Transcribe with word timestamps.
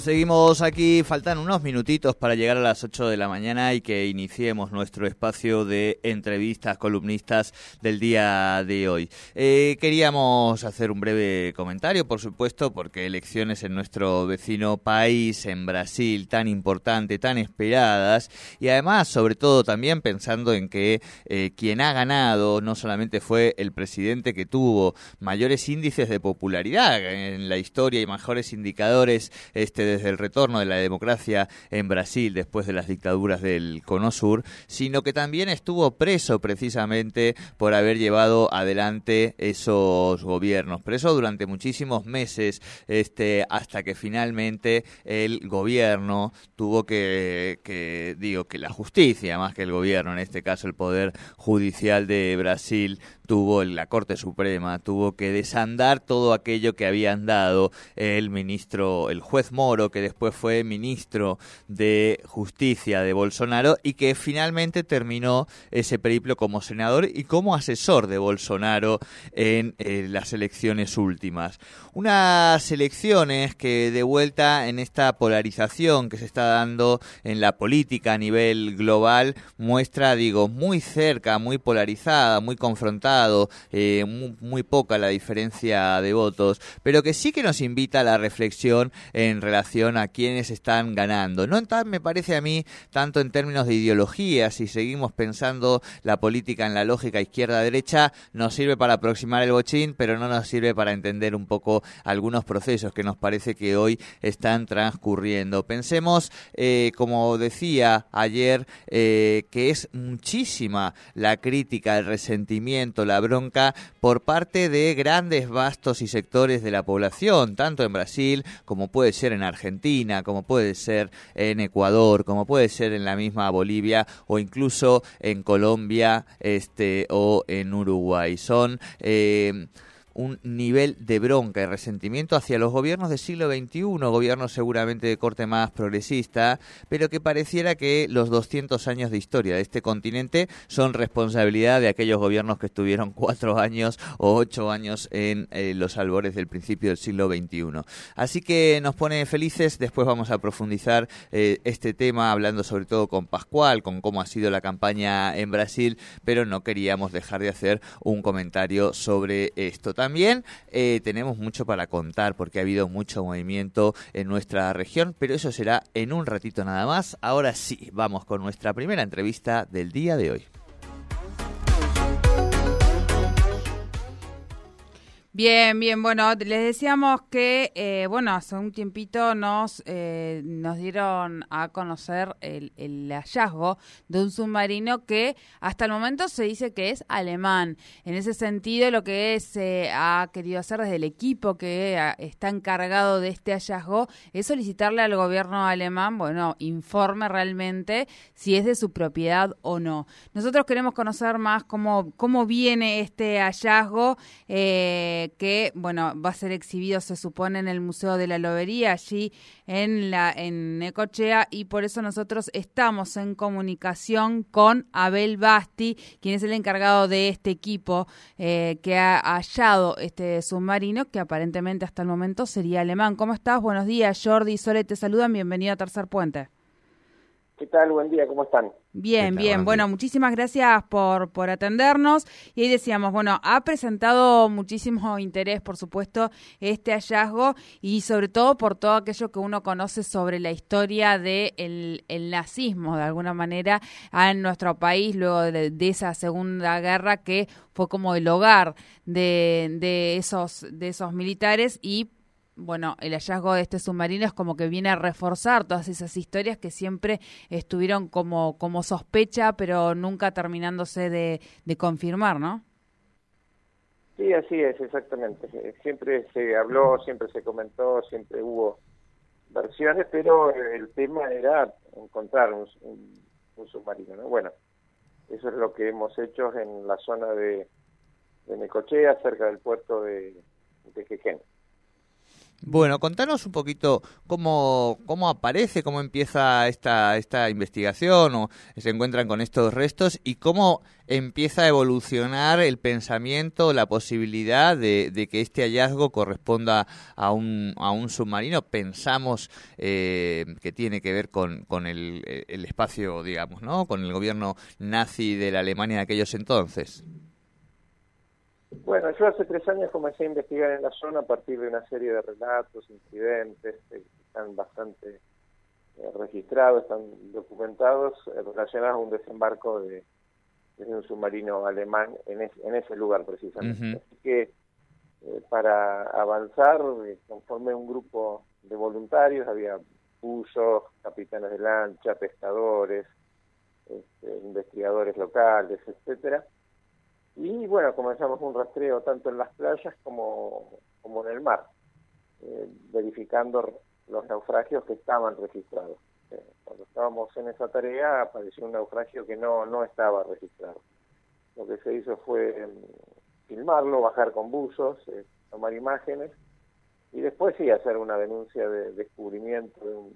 Seguimos 0.00 0.62
aquí. 0.62 1.02
Faltan 1.02 1.38
unos 1.38 1.62
minutitos 1.62 2.14
para 2.14 2.34
llegar 2.34 2.56
a 2.56 2.60
las 2.60 2.84
8 2.84 3.08
de 3.08 3.16
la 3.16 3.28
mañana 3.28 3.74
y 3.74 3.80
que 3.80 4.06
iniciemos 4.06 4.72
nuestro 4.72 5.06
espacio 5.06 5.64
de 5.64 6.00
entrevistas 6.02 6.78
columnistas 6.78 7.52
del 7.82 7.98
día 7.98 8.62
de 8.64 8.88
hoy. 8.88 9.10
Eh, 9.34 9.76
queríamos 9.80 10.62
hacer 10.64 10.90
un 10.90 11.00
breve 11.00 11.52
comentario, 11.56 12.06
por 12.06 12.20
supuesto, 12.20 12.72
porque 12.72 13.06
elecciones 13.06 13.62
en 13.64 13.74
nuestro 13.74 14.26
vecino 14.26 14.76
país, 14.76 15.46
en 15.46 15.66
Brasil, 15.66 16.28
tan 16.28 16.46
importante, 16.46 17.18
tan 17.18 17.38
esperadas, 17.38 18.30
y 18.60 18.68
además, 18.68 19.08
sobre 19.08 19.34
todo, 19.34 19.64
también 19.64 20.02
pensando 20.02 20.52
en 20.54 20.68
que 20.68 21.00
eh, 21.24 21.52
quien 21.56 21.80
ha 21.80 21.92
ganado 21.92 22.60
no 22.60 22.74
solamente 22.74 23.20
fue 23.20 23.54
el 23.58 23.72
presidente 23.72 24.34
que 24.34 24.46
tuvo 24.46 24.94
mayores 25.20 25.68
índices 25.68 26.08
de 26.08 26.20
popularidad 26.20 27.02
en 27.02 27.48
la 27.48 27.56
historia 27.56 28.00
y 28.00 28.06
mejores 28.06 28.52
indicadores 28.52 29.32
este, 29.64 29.84
desde 29.84 30.10
el 30.10 30.18
retorno 30.18 30.60
de 30.60 30.66
la 30.66 30.76
democracia 30.76 31.48
en 31.70 31.88
Brasil 31.88 32.34
después 32.34 32.66
de 32.66 32.72
las 32.72 32.86
dictaduras 32.86 33.42
del 33.42 33.82
Cono 33.84 34.10
Sur, 34.10 34.44
sino 34.66 35.02
que 35.02 35.12
también 35.12 35.48
estuvo 35.48 35.96
preso 35.96 36.40
precisamente 36.40 37.34
por 37.56 37.74
haber 37.74 37.98
llevado 37.98 38.52
adelante 38.52 39.34
esos 39.38 40.22
gobiernos. 40.22 40.82
Preso 40.82 41.12
durante 41.14 41.46
muchísimos 41.46 42.06
meses, 42.06 42.62
este, 42.86 43.46
hasta 43.50 43.82
que 43.82 43.94
finalmente 43.94 44.84
el 45.04 45.48
gobierno 45.48 46.32
tuvo 46.56 46.84
que, 46.84 47.60
que, 47.64 48.16
digo, 48.18 48.44
que 48.44 48.58
la 48.58 48.70
justicia, 48.70 49.38
más 49.38 49.54
que 49.54 49.62
el 49.62 49.72
gobierno, 49.72 50.12
en 50.12 50.18
este 50.18 50.42
caso 50.42 50.66
el 50.66 50.74
Poder 50.74 51.12
Judicial 51.36 52.06
de 52.06 52.36
Brasil, 52.38 53.00
tuvo 53.26 53.64
la 53.64 53.86
Corte 53.86 54.16
Suprema, 54.16 54.78
tuvo 54.78 55.16
que 55.16 55.30
desandar 55.30 56.00
todo 56.00 56.32
aquello 56.32 56.76
que 56.76 56.86
habían 56.86 57.26
dado 57.26 57.70
el 57.96 58.30
ministro, 58.30 59.10
el 59.10 59.20
juez 59.20 59.43
Moro, 59.52 59.90
que 59.90 60.00
después 60.00 60.34
fue 60.34 60.64
ministro 60.64 61.38
de 61.68 62.20
Justicia 62.24 63.02
de 63.02 63.12
Bolsonaro 63.12 63.76
y 63.82 63.94
que 63.94 64.14
finalmente 64.14 64.84
terminó 64.84 65.46
ese 65.70 65.98
periplo 65.98 66.36
como 66.36 66.60
senador 66.60 67.08
y 67.12 67.24
como 67.24 67.54
asesor 67.54 68.06
de 68.06 68.18
Bolsonaro 68.18 69.00
en 69.32 69.74
eh, 69.78 70.06
las 70.08 70.32
elecciones 70.32 70.96
últimas. 70.96 71.58
Unas 71.92 72.70
elecciones 72.72 73.54
que 73.54 73.90
de 73.90 74.02
vuelta 74.02 74.68
en 74.68 74.78
esta 74.78 75.16
polarización 75.18 76.08
que 76.08 76.16
se 76.18 76.24
está 76.24 76.44
dando 76.44 77.00
en 77.24 77.40
la 77.40 77.56
política 77.56 78.14
a 78.14 78.18
nivel 78.18 78.76
global 78.76 79.34
muestra, 79.58 80.16
digo, 80.16 80.48
muy 80.48 80.80
cerca, 80.80 81.38
muy 81.38 81.58
polarizada, 81.58 82.40
muy 82.40 82.56
confrontada 82.56 83.24
eh, 83.72 84.04
muy, 84.40 84.62
poca 84.62 84.98
la 84.98 85.08
diferencia 85.08 86.00
de 86.00 86.12
votos, 86.12 86.60
pero 86.82 87.02
que 87.02 87.14
sí 87.14 87.32
que 87.32 87.42
nos 87.42 87.60
invita 87.60 88.00
a 88.00 88.04
la 88.04 88.18
reflexión 88.18 88.92
en 89.12 89.33
relación 89.42 89.96
a 89.96 90.08
quienes 90.08 90.50
están 90.50 90.94
ganando. 90.94 91.46
No 91.46 91.62
tan, 91.64 91.88
me 91.88 92.00
parece 92.00 92.36
a 92.36 92.40
mí, 92.40 92.64
tanto 92.90 93.20
en 93.20 93.30
términos 93.30 93.66
de 93.66 93.74
ideología, 93.74 94.50
si 94.50 94.66
seguimos 94.66 95.12
pensando 95.12 95.82
la 96.02 96.18
política 96.18 96.66
en 96.66 96.74
la 96.74 96.84
lógica 96.84 97.20
izquierda-derecha, 97.20 98.12
nos 98.32 98.54
sirve 98.54 98.76
para 98.76 98.94
aproximar 98.94 99.42
el 99.42 99.52
bochín, 99.52 99.94
pero 99.96 100.18
no 100.18 100.28
nos 100.28 100.48
sirve 100.48 100.74
para 100.74 100.92
entender 100.92 101.34
un 101.34 101.46
poco 101.46 101.82
algunos 102.04 102.44
procesos 102.44 102.92
que 102.92 103.02
nos 103.02 103.16
parece 103.16 103.54
que 103.54 103.76
hoy 103.76 103.98
están 104.22 104.66
transcurriendo. 104.66 105.66
Pensemos, 105.66 106.30
eh, 106.54 106.92
como 106.96 107.38
decía 107.38 108.06
ayer, 108.12 108.66
eh, 108.88 109.46
que 109.50 109.70
es 109.70 109.88
muchísima 109.92 110.94
la 111.14 111.36
crítica, 111.38 111.98
el 111.98 112.06
resentimiento, 112.06 113.04
la 113.04 113.20
bronca 113.20 113.74
por 114.00 114.22
parte 114.22 114.68
de 114.68 114.94
grandes 114.94 115.48
vastos 115.48 116.02
y 116.02 116.08
sectores 116.08 116.62
de 116.62 116.70
la 116.70 116.82
población, 116.82 117.56
tanto 117.56 117.84
en 117.84 117.92
Brasil 117.92 118.44
como 118.64 118.88
puede 118.88 119.12
ser 119.12 119.23
en 119.32 119.42
Argentina, 119.42 120.22
como 120.22 120.42
puede 120.42 120.74
ser 120.74 121.10
en 121.34 121.60
Ecuador, 121.60 122.24
como 122.24 122.46
puede 122.46 122.68
ser 122.68 122.92
en 122.92 123.04
la 123.04 123.16
misma 123.16 123.50
Bolivia 123.50 124.06
o 124.26 124.38
incluso 124.38 125.02
en 125.20 125.42
Colombia 125.42 126.26
este, 126.40 127.06
o 127.10 127.44
en 127.48 127.72
Uruguay. 127.72 128.36
Son 128.36 128.78
eh, 129.00 129.66
un 130.14 130.38
nivel 130.42 130.96
de 131.00 131.18
bronca 131.18 131.62
y 131.62 131.66
resentimiento 131.66 132.36
hacia 132.36 132.58
los 132.58 132.72
gobiernos 132.72 133.10
del 133.10 133.18
siglo 133.18 133.50
XXI, 133.50 133.82
gobiernos 133.82 134.52
seguramente 134.52 135.06
de 135.06 135.18
corte 135.18 135.46
más 135.46 135.70
progresista, 135.72 136.60
pero 136.88 137.08
que 137.08 137.20
pareciera 137.20 137.74
que 137.74 138.06
los 138.08 138.30
200 138.30 138.86
años 138.88 139.10
de 139.10 139.18
historia 139.18 139.56
de 139.56 139.60
este 139.60 139.82
continente 139.82 140.48
son 140.68 140.94
responsabilidad 140.94 141.80
de 141.80 141.88
aquellos 141.88 142.18
gobiernos 142.18 142.58
que 142.58 142.66
estuvieron 142.66 143.12
cuatro 143.12 143.58
años 143.58 143.98
o 144.18 144.34
ocho 144.34 144.70
años 144.70 145.08
en 145.10 145.48
eh, 145.50 145.74
los 145.74 145.96
albores 145.98 146.34
del 146.34 146.46
principio 146.46 146.90
del 146.90 146.98
siglo 146.98 147.28
XXI. 147.28 147.64
Así 148.14 148.40
que 148.40 148.80
nos 148.82 148.94
pone 148.94 149.26
felices, 149.26 149.78
después 149.78 150.06
vamos 150.06 150.30
a 150.30 150.38
profundizar 150.38 151.08
eh, 151.32 151.58
este 151.64 151.94
tema 151.94 152.30
hablando 152.30 152.62
sobre 152.62 152.84
todo 152.84 153.08
con 153.08 153.26
Pascual, 153.26 153.82
con 153.82 154.00
cómo 154.00 154.20
ha 154.20 154.26
sido 154.26 154.50
la 154.50 154.60
campaña 154.60 155.36
en 155.36 155.50
Brasil, 155.50 155.98
pero 156.24 156.46
no 156.46 156.62
queríamos 156.62 157.12
dejar 157.12 157.40
de 157.40 157.48
hacer 157.48 157.80
un 158.02 158.22
comentario 158.22 158.92
sobre 158.92 159.52
esto 159.56 159.94
también 160.04 160.44
eh, 160.70 161.00
tenemos 161.02 161.38
mucho 161.38 161.64
para 161.64 161.86
contar 161.86 162.34
porque 162.36 162.58
ha 162.58 162.62
habido 162.62 162.90
mucho 162.90 163.24
movimiento 163.24 163.94
en 164.12 164.28
nuestra 164.28 164.70
región, 164.74 165.16
pero 165.18 165.32
eso 165.32 165.50
será 165.50 165.82
en 165.94 166.12
un 166.12 166.26
ratito 166.26 166.62
nada 166.62 166.84
más. 166.84 167.16
Ahora 167.22 167.54
sí, 167.54 167.88
vamos 167.90 168.26
con 168.26 168.42
nuestra 168.42 168.74
primera 168.74 169.00
entrevista 169.00 169.64
del 169.64 169.92
día 169.92 170.18
de 170.18 170.30
hoy. 170.30 170.44
Bien, 175.36 175.80
bien, 175.80 176.00
bueno, 176.00 176.32
les 176.36 176.62
decíamos 176.62 177.22
que, 177.28 177.72
eh, 177.74 178.06
bueno, 178.08 178.30
hace 178.36 178.54
un 178.54 178.70
tiempito 178.70 179.34
nos, 179.34 179.82
eh, 179.84 180.42
nos 180.44 180.78
dieron 180.78 181.44
a 181.50 181.70
conocer 181.70 182.36
el, 182.40 182.70
hallazgo 183.10 183.76
de 184.06 184.22
un 184.22 184.30
submarino 184.30 185.04
que 185.06 185.34
hasta 185.58 185.86
el 185.86 185.90
momento 185.90 186.28
se 186.28 186.44
dice 186.44 186.72
que 186.72 186.90
es 186.90 187.04
alemán. 187.08 187.78
En 188.04 188.14
ese 188.14 188.32
sentido, 188.32 188.92
lo 188.92 189.02
que 189.02 189.40
se 189.40 189.90
ha 189.92 190.30
querido 190.32 190.60
hacer 190.60 190.80
desde 190.80 190.94
el 190.94 191.04
equipo 191.04 191.58
que 191.58 191.98
ah, 191.98 192.14
está 192.16 192.48
encargado 192.48 193.18
de 193.18 193.30
este 193.30 193.54
hallazgo 193.54 194.06
es 194.32 194.46
solicitarle 194.46 195.02
al 195.02 195.16
gobierno 195.16 195.66
alemán, 195.66 196.16
bueno, 196.16 196.54
informe 196.60 197.28
realmente 197.28 198.06
si 198.34 198.54
es 198.54 198.64
de 198.64 198.76
su 198.76 198.92
propiedad 198.92 199.56
o 199.62 199.80
no. 199.80 200.06
Nosotros 200.32 200.64
queremos 200.64 200.94
conocer 200.94 201.38
más 201.38 201.64
cómo, 201.64 202.12
cómo 202.16 202.46
viene 202.46 203.00
este 203.00 203.40
hallazgo. 203.40 204.16
Eh, 204.46 205.23
que, 205.32 205.72
bueno, 205.74 206.12
va 206.20 206.30
a 206.30 206.34
ser 206.34 206.52
exhibido, 206.52 207.00
se 207.00 207.16
supone, 207.16 207.58
en 207.58 207.68
el 207.68 207.80
Museo 207.80 208.16
de 208.16 208.26
la 208.26 208.38
Lobería, 208.38 208.92
allí 208.92 209.32
en, 209.66 210.10
la, 210.10 210.32
en 210.32 210.82
Ecochea, 210.82 211.48
y 211.50 211.66
por 211.66 211.84
eso 211.84 212.02
nosotros 212.02 212.50
estamos 212.52 213.16
en 213.16 213.34
comunicación 213.34 214.42
con 214.42 214.88
Abel 214.92 215.36
Basti, 215.36 215.96
quien 216.20 216.36
es 216.36 216.42
el 216.42 216.52
encargado 216.52 217.08
de 217.08 217.28
este 217.28 217.50
equipo 217.50 218.06
eh, 218.38 218.78
que 218.82 218.96
ha 218.96 219.20
hallado 219.20 219.96
este 219.98 220.42
submarino, 220.42 221.06
que 221.06 221.20
aparentemente 221.20 221.84
hasta 221.84 222.02
el 222.02 222.08
momento 222.08 222.46
sería 222.46 222.82
alemán. 222.82 223.16
¿Cómo 223.16 223.34
estás? 223.34 223.60
Buenos 223.60 223.86
días, 223.86 224.20
Jordi 224.22 224.58
Sole 224.58 224.84
te 224.84 224.96
saludan, 224.96 225.32
bienvenido 225.32 225.72
a 225.72 225.76
Tercer 225.76 226.08
Puente. 226.08 226.53
¿Qué 227.56 227.68
tal? 227.68 227.92
Buen 227.92 228.10
día, 228.10 228.26
¿cómo 228.26 228.42
están? 228.42 228.72
Bien, 228.92 229.36
bien. 229.36 229.64
Bueno, 229.64 229.86
muchísimas 229.86 230.32
gracias 230.32 230.82
por, 230.88 231.30
por 231.30 231.50
atendernos. 231.50 232.26
Y 232.56 232.62
ahí 232.62 232.68
decíamos, 232.68 233.12
bueno, 233.12 233.40
ha 233.44 233.60
presentado 233.62 234.48
muchísimo 234.48 235.18
interés, 235.20 235.60
por 235.60 235.76
supuesto, 235.76 236.30
este 236.58 236.90
hallazgo 236.90 237.54
y 237.80 238.00
sobre 238.00 238.28
todo 238.28 238.56
por 238.56 238.74
todo 238.74 238.94
aquello 238.94 239.30
que 239.30 239.38
uno 239.38 239.62
conoce 239.62 240.02
sobre 240.02 240.40
la 240.40 240.50
historia 240.50 241.16
del 241.16 242.04
el 242.08 242.30
nazismo, 242.30 242.96
de 242.96 243.04
alguna 243.04 243.34
manera, 243.34 243.80
en 244.12 244.42
nuestro 244.42 244.76
país, 244.80 245.14
luego 245.14 245.42
de, 245.42 245.70
de, 245.70 245.88
esa 245.88 246.12
Segunda 246.14 246.80
Guerra 246.80 247.18
que 247.18 247.46
fue 247.72 247.86
como 247.88 248.16
el 248.16 248.26
hogar 248.26 248.74
de, 249.04 249.76
de, 249.78 250.16
esos, 250.16 250.66
de 250.72 250.88
esos 250.88 251.12
militares 251.12 251.78
y 251.82 252.10
bueno, 252.56 252.96
el 253.00 253.12
hallazgo 253.12 253.54
de 253.54 253.62
este 253.62 253.78
submarino 253.78 254.24
es 254.24 254.32
como 254.32 254.56
que 254.56 254.68
viene 254.68 254.88
a 254.88 254.96
reforzar 254.96 255.64
todas 255.64 255.88
esas 255.88 256.16
historias 256.16 256.56
que 256.58 256.70
siempre 256.70 257.20
estuvieron 257.50 258.08
como, 258.08 258.58
como 258.58 258.82
sospecha, 258.82 259.54
pero 259.54 259.94
nunca 259.94 260.32
terminándose 260.32 261.10
de, 261.10 261.40
confirmar, 261.76 262.38
¿no? 262.38 262.62
Sí, 264.16 264.32
así 264.32 264.60
es, 264.60 264.80
exactamente. 264.80 265.74
Siempre 265.82 266.26
se 266.32 266.56
habló, 266.56 266.98
siempre 267.00 267.28
se 267.32 267.42
comentó, 267.42 268.02
siempre 268.02 268.42
hubo 268.42 268.78
versiones, 269.50 270.06
pero 270.10 270.54
el 270.54 270.88
tema 270.90 271.32
era 271.32 271.74
encontrar 271.96 272.52
un, 272.52 272.66
submarino. 273.66 274.14
¿no? 274.14 274.28
Bueno, 274.28 274.52
eso 275.28 275.48
es 275.48 275.54
lo 275.54 275.72
que 275.72 275.88
hemos 275.88 276.16
hecho 276.18 276.56
en 276.56 276.86
la 276.86 276.96
zona 276.98 277.32
de, 277.32 277.66
de 278.46 278.56
Necochea, 278.56 279.20
cerca 279.20 279.46
del 279.46 279.58
puerto 279.58 280.02
de, 280.02 280.34
de. 280.94 281.04
Bueno, 282.62 282.98
contanos 282.98 283.44
un 283.44 283.52
poquito 283.52 284.02
cómo, 284.26 284.98
cómo 285.04 285.28
aparece, 285.28 285.82
cómo 285.82 286.00
empieza 286.00 286.66
esta, 286.68 287.18
esta 287.18 287.50
investigación 287.50 288.34
o 288.34 288.50
se 288.76 288.90
encuentran 288.90 289.28
con 289.28 289.42
estos 289.42 289.74
restos 289.74 290.18
y 290.24 290.36
cómo 290.36 290.82
empieza 291.06 291.62
a 291.62 291.68
evolucionar 291.68 292.60
el 292.60 292.78
pensamiento, 292.78 293.74
la 293.74 293.86
posibilidad 293.86 294.78
de, 294.78 295.28
que 295.30 295.40
este 295.42 295.62
hallazgo 295.62 296.10
corresponda 296.10 296.86
a 297.16 297.32
un, 297.32 297.74
a 297.76 297.90
un 297.90 298.08
submarino. 298.08 298.62
Pensamos 298.62 299.50
eh, 299.76 300.46
que 300.62 300.72
tiene 300.72 301.02
que 301.02 301.12
ver 301.12 301.30
con, 301.30 301.64
con 301.66 301.86
el, 301.86 302.22
el 302.48 302.64
espacio, 302.64 303.22
digamos, 303.22 303.60
¿no? 303.60 303.86
Con 303.86 304.02
el 304.04 304.12
gobierno 304.12 304.56
nazi 304.78 305.34
de 305.34 305.50
la 305.50 305.60
Alemania 305.60 305.96
de 305.98 306.02
aquellos 306.02 306.32
entonces. 306.32 307.04
Bueno, 308.84 309.10
yo 309.18 309.26
hace 309.26 309.44
tres 309.44 309.66
años 309.68 309.90
comencé 309.90 310.24
a 310.24 310.28
investigar 310.28 310.70
en 310.72 310.82
la 310.82 310.90
zona 310.90 311.20
a 311.20 311.26
partir 311.26 311.60
de 311.60 311.68
una 311.68 311.86
serie 311.88 312.12
de 312.12 312.22
relatos, 312.22 312.88
incidentes, 312.90 313.76
eh, 313.90 314.02
que 314.02 314.22
están 314.26 314.56
bastante 314.56 315.20
eh, 315.96 316.10
registrados, 316.18 316.82
están 316.82 317.32
documentados, 317.32 318.14
eh, 318.28 318.42
relacionados 318.42 318.94
a 318.94 318.98
un 318.98 319.10
desembarco 319.10 319.80
de, 319.80 320.04
un 320.78 321.02
submarino 321.04 321.66
alemán 321.66 322.10
en, 322.26 322.42
en 322.42 322.74
ese 322.74 322.96
lugar 322.96 323.24
precisamente. 323.24 324.02
Así 324.04 324.16
que 324.22 324.50
para 325.48 326.02
avanzar, 326.02 326.82
conformé 327.28 327.74
un 327.74 327.86
grupo 327.86 328.44
de 328.64 328.74
voluntarios, 328.74 329.46
había 329.46 329.78
buzos, 330.20 330.82
capitanes 331.00 331.52
de 331.52 331.58
lancha, 331.58 332.16
pescadores, 332.16 333.06
este, 333.86 334.36
investigadores 334.42 335.16
locales, 335.16 335.78
etcétera 335.86 336.44
y 337.36 337.66
bueno, 337.66 337.94
comenzamos 337.94 338.40
un 338.40 338.54
rastreo 338.54 339.00
tanto 339.02 339.28
en 339.28 339.38
las 339.38 339.52
playas 339.54 339.94
como, 340.02 340.78
como 341.02 341.26
en 341.26 341.32
el 341.32 341.40
mar, 341.40 341.66
eh, 342.42 342.68
verificando 342.92 343.80
los 344.06 344.26
naufragios 344.26 344.84
que 344.84 344.92
estaban 344.92 345.36
registrados. 345.36 345.98
Eh, 346.30 346.42
cuando 346.62 346.84
estábamos 346.84 347.36
en 347.36 347.48
esa 347.48 347.68
tarea 347.68 348.22
apareció 348.22 348.64
un 348.64 348.72
naufragio 348.72 349.26
que 349.26 349.36
no, 349.36 349.66
no 349.66 349.82
estaba 349.82 350.22
registrado. 350.22 350.80
Lo 351.56 351.66
que 351.66 351.78
se 351.78 351.94
hizo 351.94 352.16
fue 352.18 352.66
mm, 352.66 353.48
filmarlo, 353.48 354.00
bajar 354.00 354.30
con 354.32 354.50
buzos, 354.52 354.98
eh, 355.08 355.24
tomar 355.50 355.72
imágenes 355.72 356.30
y 357.12 357.20
después 357.20 357.56
sí 357.56 357.68
hacer 357.70 357.96
una 357.96 358.16
denuncia 358.16 358.68
de 358.68 358.92
descubrimiento 358.92 359.84
de 359.84 359.94
un, 359.94 360.14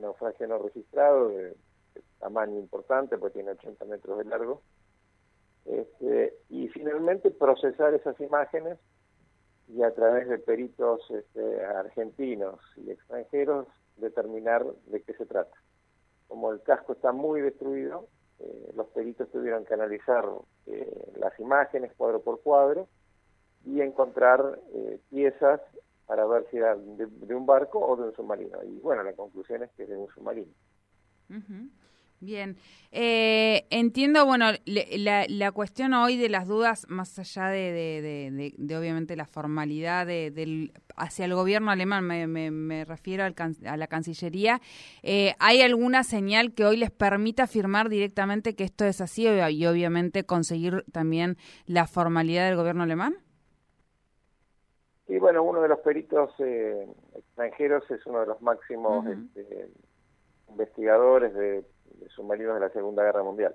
naufragio 0.00 0.46
no 0.46 0.58
registrado 0.58 1.28
de, 1.30 1.44
de 1.44 2.02
tamaño 2.18 2.58
importante, 2.58 3.16
pues 3.16 3.32
tiene 3.32 3.52
80 3.52 3.84
metros 3.86 4.18
de 4.18 4.24
largo 4.24 4.62
este, 5.64 6.34
y 6.48 6.68
finalmente 6.68 7.30
procesar 7.30 7.94
esas 7.94 8.18
imágenes 8.20 8.78
y 9.68 9.82
a 9.82 9.94
través 9.94 10.28
de 10.28 10.38
peritos 10.38 11.00
este, 11.10 11.64
argentinos 11.64 12.58
y 12.76 12.90
extranjeros 12.90 13.66
determinar 13.96 14.64
de 14.86 15.02
qué 15.02 15.14
se 15.14 15.26
trata. 15.26 15.56
Como 16.26 16.52
el 16.52 16.62
casco 16.62 16.92
está 16.92 17.12
muy 17.12 17.40
destruido, 17.40 18.08
eh, 18.38 18.72
los 18.76 18.86
peritos 18.88 19.30
tuvieron 19.30 19.64
que 19.64 19.74
analizar 19.74 20.24
eh, 20.66 21.12
las 21.16 21.38
imágenes 21.40 21.92
cuadro 21.96 22.22
por 22.22 22.40
cuadro 22.40 22.88
y 23.64 23.80
encontrar 23.80 24.60
eh, 24.72 25.00
piezas 25.10 25.60
para 26.06 26.24
ver 26.26 26.46
si 26.50 26.56
era 26.56 26.74
de, 26.76 27.34
un 27.34 27.44
barco 27.44 27.80
o 27.80 27.96
de 27.96 28.04
un 28.04 28.14
submarino. 28.14 28.62
Y 28.62 28.78
bueno, 28.80 29.02
la 29.02 29.12
conclusión 29.12 29.62
es 29.62 29.70
que 29.72 29.82
es 29.82 29.88
de 29.88 29.96
un 29.96 30.08
submarino. 30.08 30.52
Bien, 32.20 32.56
eh, 32.90 33.66
entiendo, 33.70 34.26
bueno, 34.26 34.46
la, 34.64 35.24
la, 35.28 35.52
cuestión 35.52 35.94
hoy 35.94 36.16
de 36.16 36.28
las 36.28 36.48
dudas, 36.48 36.84
más 36.88 37.16
allá 37.16 37.46
de, 37.46 38.52
de, 38.56 38.76
obviamente 38.76 39.14
la 39.14 39.26
formalidad 39.26 40.04
del, 40.04 40.72
hacia 40.96 41.26
el 41.26 41.34
gobierno 41.34 41.70
alemán, 41.70 42.04
me, 42.04 42.26
me, 42.26 42.84
refiero 42.84 43.22
al, 43.22 43.36
a 43.64 43.76
la 43.76 43.86
Cancillería, 43.86 44.60
eh, 45.04 45.34
¿hay 45.38 45.60
alguna 45.62 46.02
señal 46.02 46.54
que 46.54 46.64
hoy 46.64 46.76
les 46.76 46.90
permita 46.90 47.44
afirmar 47.44 47.88
directamente 47.88 48.56
que 48.56 48.64
esto 48.64 48.84
es 48.84 49.00
así 49.00 49.28
y 49.28 49.66
obviamente 49.66 50.24
conseguir 50.24 50.84
también 50.90 51.36
la 51.66 51.86
formalidad 51.86 52.48
del 52.48 52.56
gobierno 52.56 52.82
alemán? 52.82 53.14
Sí, 55.06 55.18
bueno, 55.18 55.44
uno 55.44 55.62
de 55.62 55.68
los 55.68 55.78
peritos 55.78 56.30
eh, 56.40 56.84
extranjeros 57.14 57.88
es 57.92 58.04
uno 58.06 58.20
de 58.20 58.26
los 58.26 58.42
máximos 58.42 59.06
este, 59.06 59.68
investigadores 60.48 61.32
de 61.32 61.64
submarinos 62.14 62.54
de 62.54 62.60
la 62.60 62.70
Segunda 62.70 63.02
Guerra 63.04 63.22
Mundial. 63.22 63.54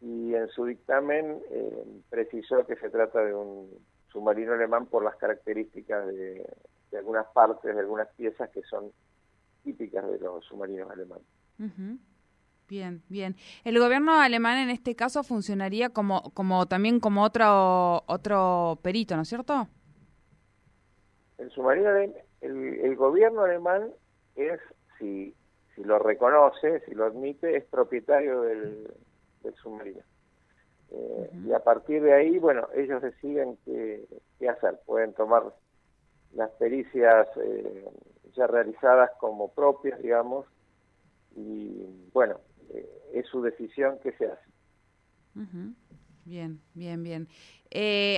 Y 0.00 0.34
en 0.34 0.48
su 0.48 0.66
dictamen 0.66 1.42
eh, 1.50 1.84
precisó 2.10 2.66
que 2.66 2.76
se 2.76 2.90
trata 2.90 3.24
de 3.24 3.34
un 3.34 3.70
submarino 4.12 4.52
alemán 4.52 4.86
por 4.86 5.02
las 5.04 5.16
características 5.16 6.06
de, 6.06 6.46
algunas 6.96 7.26
partes, 7.28 7.74
de 7.74 7.80
algunas 7.80 8.08
piezas 8.16 8.50
que 8.50 8.62
son 8.62 8.90
típicas 9.62 10.08
de 10.10 10.18
los 10.18 10.44
submarinos 10.44 10.90
alemanes. 10.90 11.26
Bien, 12.68 13.02
bien. 13.08 13.36
El 13.64 13.78
gobierno 13.78 14.20
alemán 14.20 14.58
en 14.58 14.70
este 14.70 14.96
caso 14.96 15.22
funcionaría 15.22 15.90
como, 15.90 16.32
como 16.34 16.66
también 16.66 17.00
como 17.00 17.22
otro 17.22 18.02
otro 18.06 18.78
perito, 18.82 19.16
¿no 19.16 19.22
es 19.22 19.28
cierto? 19.28 19.68
El 21.38 21.50
submarino, 21.50 21.90
el, 22.40 22.54
el 22.82 22.96
gobierno 22.96 23.42
alemán 23.42 23.90
es, 24.34 24.60
si 24.98 25.34
si 25.76 25.84
lo 25.84 25.98
reconoce, 25.98 26.80
si 26.86 26.94
lo 26.94 27.04
admite, 27.04 27.56
es 27.56 27.64
propietario 27.64 28.40
del, 28.40 28.90
submarino. 29.62 30.00
Eh, 30.90 31.30
y 31.46 31.52
a 31.52 31.60
partir 31.60 32.02
de 32.02 32.14
ahí, 32.14 32.38
bueno, 32.38 32.66
ellos 32.74 33.02
deciden 33.02 33.58
qué, 33.64 34.06
hacer. 34.48 34.80
Pueden 34.86 35.12
tomar 35.12 35.42
las 36.32 36.50
pericias 36.52 37.28
eh, 37.42 37.84
ya 38.34 38.46
realizadas 38.46 39.10
como 39.20 39.52
propias, 39.52 40.00
digamos, 40.02 40.46
y 41.36 41.84
bueno, 42.12 42.40
eh, 42.70 42.88
es 43.12 43.26
su 43.26 43.42
decisión 43.42 43.98
qué 44.02 44.12
se 44.12 44.26
hace. 44.26 44.50
Bien, 46.24 46.60
bien, 46.72 47.02
bien. 47.02 47.28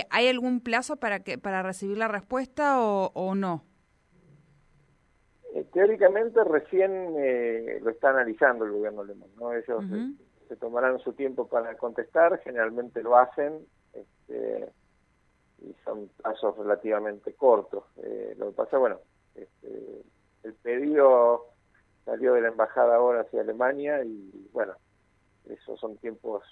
¿Hay 0.09 0.27
algún 0.29 0.61
plazo 0.61 0.95
para 0.95 1.19
que 1.19 1.37
para 1.37 1.61
recibir 1.61 1.97
la 1.97 2.07
respuesta 2.07 2.81
o, 2.81 3.11
o 3.13 3.35
no? 3.35 3.68
Eh, 5.69 5.71
teóricamente 5.73 6.43
recién 6.43 7.15
eh, 7.17 7.79
lo 7.81 7.91
está 7.91 8.09
analizando 8.09 8.65
el 8.65 8.71
gobierno 8.71 9.01
alemán, 9.01 9.29
¿no? 9.37 9.53
Ellos 9.53 9.83
eh, 9.91 10.13
se 10.47 10.55
tomarán 10.55 10.99
su 10.99 11.13
tiempo 11.13 11.47
para 11.47 11.75
contestar, 11.77 12.39
generalmente 12.39 13.01
lo 13.03 13.17
hacen, 13.17 13.65
este, 13.93 14.71
y 15.61 15.75
son 15.83 16.09
pasos 16.21 16.57
relativamente 16.57 17.33
cortos. 17.33 17.83
lo 18.37 18.47
que 18.47 18.55
pasa, 18.55 18.77
bueno, 18.77 18.99
este, 19.35 20.03
el 20.43 20.53
pedido 20.55 21.47
salió 22.05 22.33
de 22.33 22.41
la 22.41 22.47
embajada 22.49 22.95
ahora 22.95 23.21
hacia 23.21 23.41
Alemania 23.41 24.03
y 24.03 24.49
bueno, 24.51 24.73
esos 25.49 25.79
son 25.79 25.97
tiempos 25.97 26.43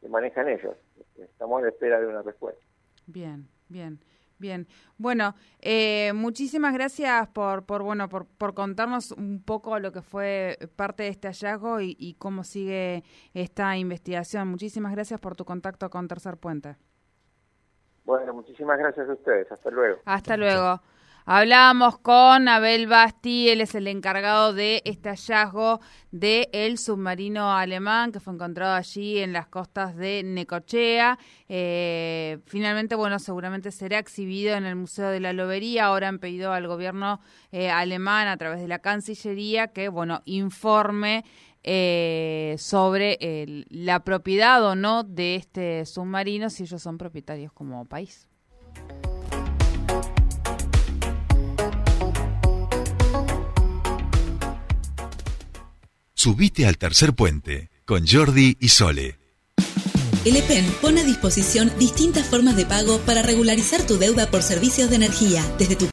que 0.00 0.08
manejan 0.08 0.48
ellos. 0.48 0.76
Estamos 1.16 1.60
a 1.60 1.62
la 1.62 1.68
espera 1.70 2.00
de 2.00 2.06
una 2.06 2.22
respuesta. 2.22 2.62
Bien, 3.06 3.48
bien. 3.68 3.98
Bien, 4.38 4.66
bueno, 4.98 5.34
eh, 5.60 6.12
muchísimas 6.14 6.74
gracias 6.74 7.28
por, 7.28 7.64
por 7.64 7.82
bueno, 7.82 8.08
por, 8.08 8.26
por, 8.26 8.52
contarnos 8.52 9.12
un 9.12 9.42
poco 9.42 9.78
lo 9.78 9.92
que 9.92 10.02
fue 10.02 10.58
parte 10.76 11.04
de 11.04 11.10
este 11.10 11.28
hallazgo 11.28 11.80
y, 11.80 12.16
cómo 12.18 12.42
sigue 12.42 13.04
esta 13.32 13.76
investigación. 13.76 14.48
Muchísimas 14.48 14.92
gracias 14.92 15.20
por 15.20 15.36
tu 15.36 15.44
contacto 15.44 15.88
con 15.88 16.08
Tercer 16.08 16.36
Puente. 16.36 16.76
Bueno, 18.04 18.34
muchísimas 18.34 18.78
gracias 18.78 19.08
a 19.08 19.12
ustedes. 19.12 19.50
Hasta 19.50 19.70
luego. 19.70 20.00
Hasta 20.04 20.36
luego. 20.36 20.80
Hablábamos 21.26 21.98
con 22.00 22.48
Abel 22.48 22.86
Basti, 22.86 23.48
él 23.48 23.62
es 23.62 23.74
el 23.74 23.86
encargado 23.86 24.52
de 24.52 24.82
este 24.84 25.08
hallazgo 25.08 25.80
del 26.10 26.48
el 26.52 26.76
submarino 26.76 27.50
alemán 27.50 28.12
que 28.12 28.20
fue 28.20 28.34
encontrado 28.34 28.74
allí 28.74 29.20
en 29.20 29.32
las 29.32 29.46
costas 29.46 29.96
de 29.96 30.22
Necochea. 30.22 31.18
Eh, 31.48 32.40
finalmente, 32.44 32.94
bueno, 32.94 33.18
seguramente 33.18 33.70
será 33.70 33.98
exhibido 34.00 34.54
en 34.54 34.66
el 34.66 34.76
Museo 34.76 35.08
de 35.08 35.20
la 35.20 35.32
Lobería. 35.32 35.86
Ahora 35.86 36.08
han 36.08 36.18
pedido 36.18 36.52
al 36.52 36.66
gobierno 36.66 37.20
eh, 37.52 37.70
alemán 37.70 38.28
a 38.28 38.36
través 38.36 38.60
de 38.60 38.68
la 38.68 38.80
Cancillería 38.80 39.68
que, 39.68 39.88
bueno, 39.88 40.20
informe 40.26 41.24
eh, 41.62 42.56
sobre 42.58 43.16
la 43.70 44.00
propiedad 44.00 44.62
o 44.62 44.74
no 44.74 45.04
de 45.04 45.36
este 45.36 45.86
submarino, 45.86 46.50
si 46.50 46.64
ellos 46.64 46.82
son 46.82 46.98
propietarios 46.98 47.50
como 47.50 47.86
país. 47.86 48.28
Subite 56.24 56.66
al 56.66 56.78
tercer 56.78 57.12
puente 57.12 57.68
con 57.84 58.06
Jordi 58.06 58.56
y 58.58 58.70
Sole. 58.70 59.18
El 60.24 60.36
EPEN 60.36 60.64
pone 60.80 61.02
a 61.02 61.04
disposición 61.04 61.70
distintas 61.78 62.26
formas 62.26 62.56
de 62.56 62.64
pago 62.64 62.98
para 63.00 63.20
regularizar 63.20 63.86
tu 63.86 63.98
deuda 63.98 64.30
por 64.30 64.42
servicios 64.42 64.88
de 64.88 64.96
energía, 64.96 65.44
desde 65.58 65.76
tu 65.76 65.82